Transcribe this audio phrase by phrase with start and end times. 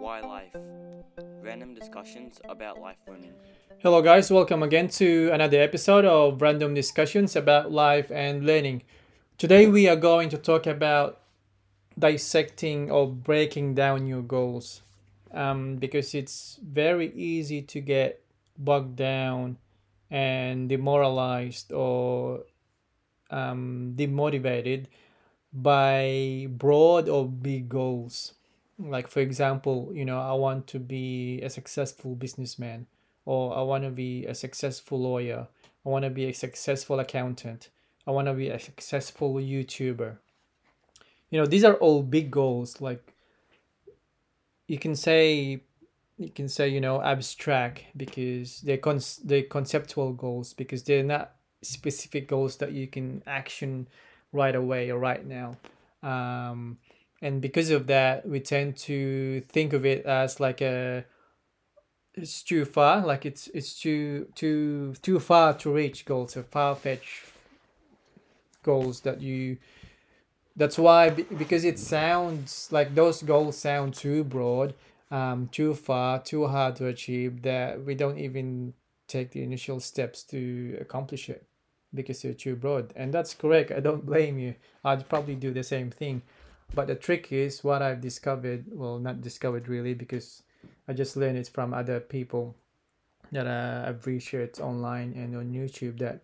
[0.00, 0.56] Why Life?
[1.42, 3.34] Random discussions about life learning.
[3.82, 4.30] Hello, guys.
[4.30, 8.82] Welcome again to another episode of Random Discussions about Life and Learning.
[9.36, 11.20] Today, we are going to talk about
[11.98, 14.80] dissecting or breaking down your goals
[15.34, 18.22] um, because it's very easy to get
[18.56, 19.58] bogged down
[20.10, 22.44] and demoralized or
[23.30, 24.86] um, demotivated
[25.52, 28.32] by broad or big goals.
[28.82, 32.86] Like, for example, you know, I want to be a successful businessman,
[33.26, 35.46] or I want to be a successful lawyer,
[35.84, 37.68] I want to be a successful accountant,
[38.06, 40.16] I want to be a successful YouTuber.
[41.30, 42.80] You know, these are all big goals.
[42.80, 43.14] Like,
[44.66, 45.60] you can say
[46.16, 51.32] you can say you know abstract because they're cons- they're conceptual goals because they're not
[51.62, 53.88] specific goals that you can action
[54.32, 55.56] right away or right now
[56.02, 56.78] um,
[57.22, 61.04] and because of that we tend to think of it as like a
[62.14, 67.24] it's too far like it's it's too too too far to reach goals or far-fetched
[68.62, 69.56] goals that you
[70.56, 74.74] that's why because it sounds like those goals sound too broad
[75.10, 78.74] um, too far too hard to achieve that we don't even
[79.10, 81.44] take the initial steps to accomplish it
[81.92, 82.92] because you're too broad.
[82.96, 83.72] And that's correct.
[83.72, 84.54] I don't blame you.
[84.84, 86.22] I'd probably do the same thing.
[86.74, 90.42] But the trick is what I've discovered, well, not discovered really, because
[90.86, 92.56] I just learned it from other people
[93.32, 96.22] that uh, I've researched online and on YouTube that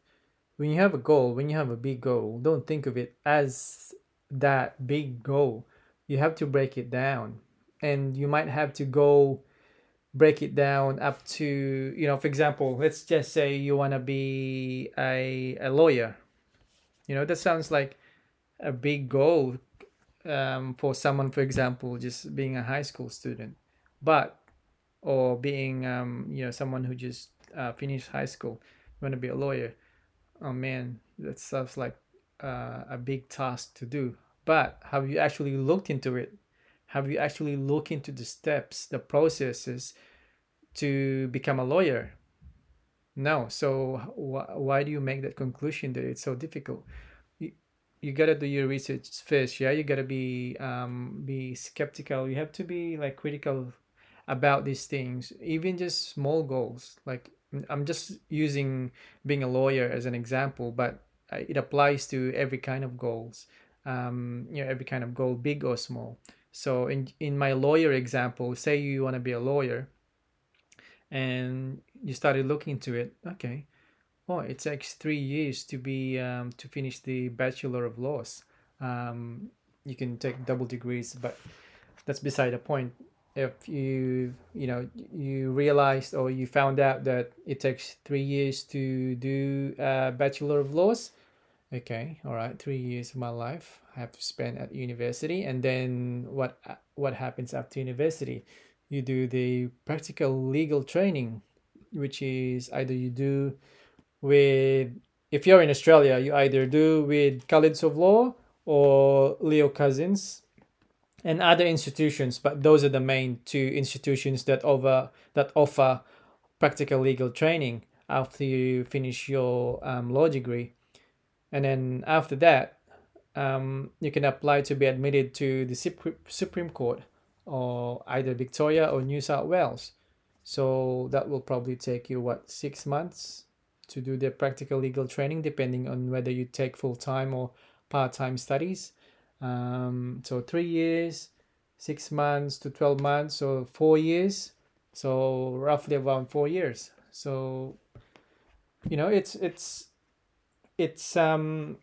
[0.56, 3.16] when you have a goal, when you have a big goal, don't think of it
[3.24, 3.94] as
[4.30, 5.66] that big goal.
[6.06, 7.40] You have to break it down.
[7.82, 9.40] And you might have to go
[10.16, 11.44] break it down up to
[11.94, 16.16] you know for example let's just say you want to be a, a lawyer
[17.06, 17.98] you know that sounds like
[18.60, 19.58] a big goal
[20.28, 23.56] um, for someone for example just being a high school student
[24.02, 24.40] but
[25.02, 28.60] or being um, you know someone who just uh, finished high school
[29.00, 29.74] want to be a lawyer
[30.42, 31.96] oh man that sounds like
[32.42, 34.16] uh, a big task to do.
[34.44, 36.34] But have you actually looked into it?
[36.86, 39.94] Have you actually looked into the steps the processes
[40.74, 42.12] to become a lawyer?
[43.16, 43.46] No.
[43.48, 46.84] So wh- why do you make that conclusion that it's so difficult
[48.06, 49.70] you, gotta do your research first yeah?
[49.70, 52.28] You gotta be um be skeptical.
[52.28, 53.72] You have to be like critical
[54.28, 55.32] about these things.
[55.40, 57.30] Even just small goals like
[57.70, 58.90] i'm just using
[59.24, 63.46] being a lawyer as an example but it applies to every kind of goals
[63.84, 66.18] um you know every kind of goal big or small.
[66.52, 69.88] So in in my lawyer example say you want to be a lawyer
[71.10, 73.66] and you started looking into it okay
[74.28, 78.44] oh it takes three years to be um, to finish the bachelor of laws.
[78.80, 79.50] Um,
[79.84, 81.38] you can take double degrees but
[82.04, 82.92] that's beside the point.
[83.34, 88.62] If you you know you realized or you found out that it takes three years
[88.64, 91.10] to do a bachelor of laws
[91.74, 95.64] okay all right three years of my life i have to spend at university and
[95.64, 96.56] then what
[96.96, 98.44] what happens after university?
[98.88, 101.42] You do the practical legal training,
[101.92, 103.56] which is either you do
[104.20, 104.92] with,
[105.30, 108.34] if you're in Australia, you either do with College of Law
[108.64, 110.16] or Leo Cussen
[111.24, 116.00] and other institutions, but those are the main two institutions that offer that offer
[116.58, 120.72] practical legal training after you finish your um, law degree,
[121.50, 122.78] and then after that,
[123.34, 125.74] um, you can apply to be admitted to the
[126.28, 127.02] Supreme Court
[127.44, 129.92] or either Victoria or New South Wales.
[130.42, 133.44] So that will probably take you what six months
[133.88, 137.50] to do the practical legal training, depending on whether you take full time or
[137.88, 138.92] part time studies.
[139.40, 141.30] Um, so three years,
[141.78, 144.52] six months to twelve months, or four years.
[144.92, 146.90] So roughly around four years.
[147.10, 147.76] So
[148.88, 149.88] you know it's it's
[150.78, 151.78] it's um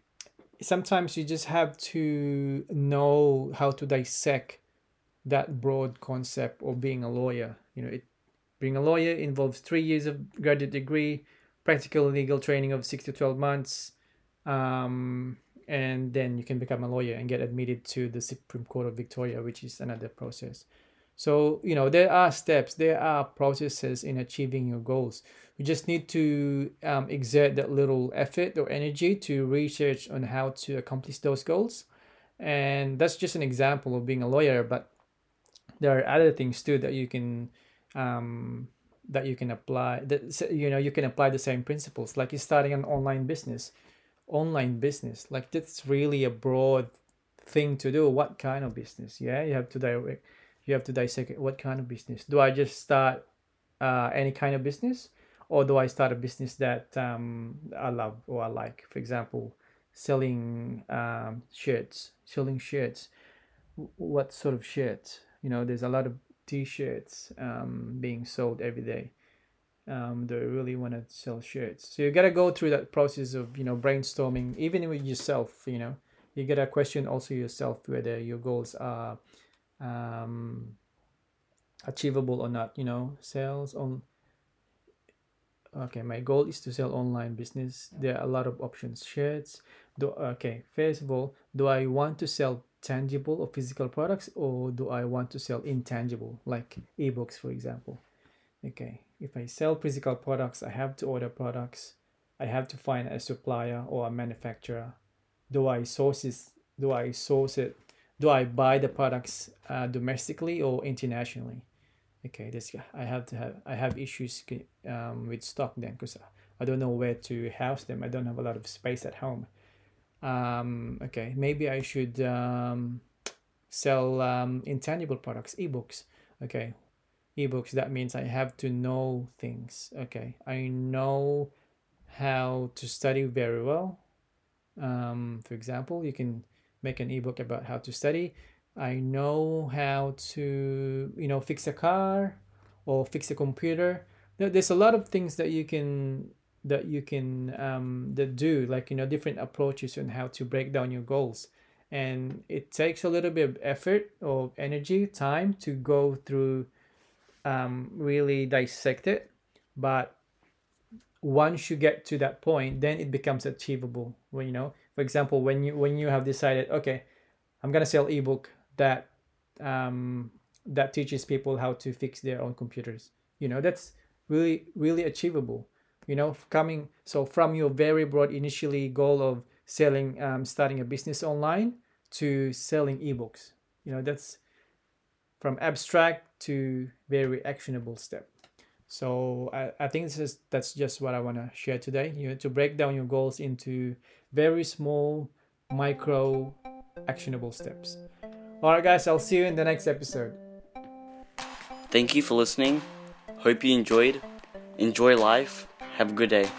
[0.62, 4.60] sometimes you just have to know how to dissect
[5.26, 7.58] that broad concept of being a lawyer.
[7.76, 8.06] You know, it
[8.60, 11.26] being a lawyer involves three years of graduate degree,
[11.64, 13.94] practical legal training of six to twelve months,
[14.46, 15.38] um,
[15.68, 18.98] and then you can become a lawyer and get admitted to the Supreme Court of
[18.98, 20.66] Victoria, which is another process.
[21.16, 25.24] So you know there are steps, there are processes in achieving your goals.
[25.58, 30.50] You just need to um, exert that little effort or energy to research on how
[30.50, 31.86] to accomplish those goals,
[32.40, 34.64] and that's just an example of being a lawyer.
[34.64, 34.90] But
[35.80, 37.50] there are other things too that you can
[37.94, 38.68] um,
[39.14, 40.22] that you can apply that
[40.52, 43.72] you know you can apply the same principles like you're starting an online business
[44.28, 46.88] online business like that's really a broad
[47.46, 50.24] thing to do what kind of business yeah you have to direct
[50.66, 52.24] you have to dissect what kind of business.
[52.24, 53.26] Do I just start
[53.82, 55.10] uh, any kind of business,
[55.50, 58.86] or do I start a business that um, I love or I like?
[58.90, 59.56] For example,
[59.94, 63.10] selling um, shirts, selling shirts.
[63.98, 65.20] What sort of shirts?
[65.42, 69.12] You know, there's a lot of t-shirts um, being sold every day.
[69.88, 73.58] Um, they really want to sell shirts, so you gotta go through that process of
[73.58, 75.64] you know brainstorming, even with yourself.
[75.66, 75.96] You know,
[76.36, 79.18] you gotta question also yourself whether your goals are
[79.82, 80.78] um,
[81.86, 82.78] achievable or not.
[82.78, 84.04] You know, sales on
[85.76, 89.62] okay my goal is to sell online business there are a lot of options shirts
[89.98, 94.70] do okay first of all do i want to sell tangible or physical products or
[94.70, 98.00] do i want to sell intangible like ebooks for example?
[98.66, 101.94] Okay if i sell physical products i have to order products.
[102.40, 104.94] I have to find a supplier or a manufacturer.
[105.50, 106.36] Do i source it
[106.78, 107.78] do i source it
[108.20, 111.62] do i buy the products uh, domestically or internationally?
[112.26, 114.44] Okay this i have to have i have issues
[114.90, 116.18] um, with stock then because
[116.60, 118.04] i don't know where to house them.
[118.04, 119.48] I don't have a lot of space at home
[120.24, 123.02] um, okay maybe i should um,
[123.70, 126.04] sell um, intangible products ebooks.
[126.44, 126.74] Okay
[127.38, 129.94] ebooks that means i have to know things.
[129.98, 131.52] Okay i know
[132.08, 134.00] how to study very well.
[134.82, 136.44] Um, for example you can
[136.84, 138.34] make an ebook about how to study.
[138.76, 142.36] I know how to, you know, fix a car
[142.86, 144.06] or fix a computer.
[144.38, 146.32] There's a lot of things that you can
[146.66, 150.72] that you can um, that do like you know different approaches on how to break
[150.72, 151.48] down your goals
[151.92, 156.66] and it takes a little bit of effort or energy time to go through
[157.46, 159.30] um, really dissect it
[159.76, 160.16] but
[161.22, 165.42] once you get to that point then it becomes achievable when you know for example
[165.42, 167.04] when you when you have decided okay
[167.62, 169.10] i'm going to sell ebook that
[169.60, 170.32] um,
[170.66, 173.12] that teaches people how to fix their own computers.
[173.40, 173.94] You know, that's
[174.30, 175.68] really really achievable.
[176.08, 180.86] You know, coming so from your very broad initially goal of selling, um, starting a
[180.86, 181.76] business online
[182.12, 183.52] to selling ebooks.
[183.86, 184.38] You know, that's
[185.40, 188.30] from abstract to very actionable step.
[188.88, 192.14] So I, I think this is that's just what I want to share today.
[192.16, 193.96] You know, to break down your goals into
[194.32, 195.30] very small,
[195.72, 196.54] micro,
[197.08, 197.98] actionable steps.
[198.62, 200.34] Alright, guys, I'll see you in the next episode.
[201.90, 202.82] Thank you for listening.
[203.38, 204.22] Hope you enjoyed.
[204.78, 205.68] Enjoy life.
[205.98, 206.50] Have a good day.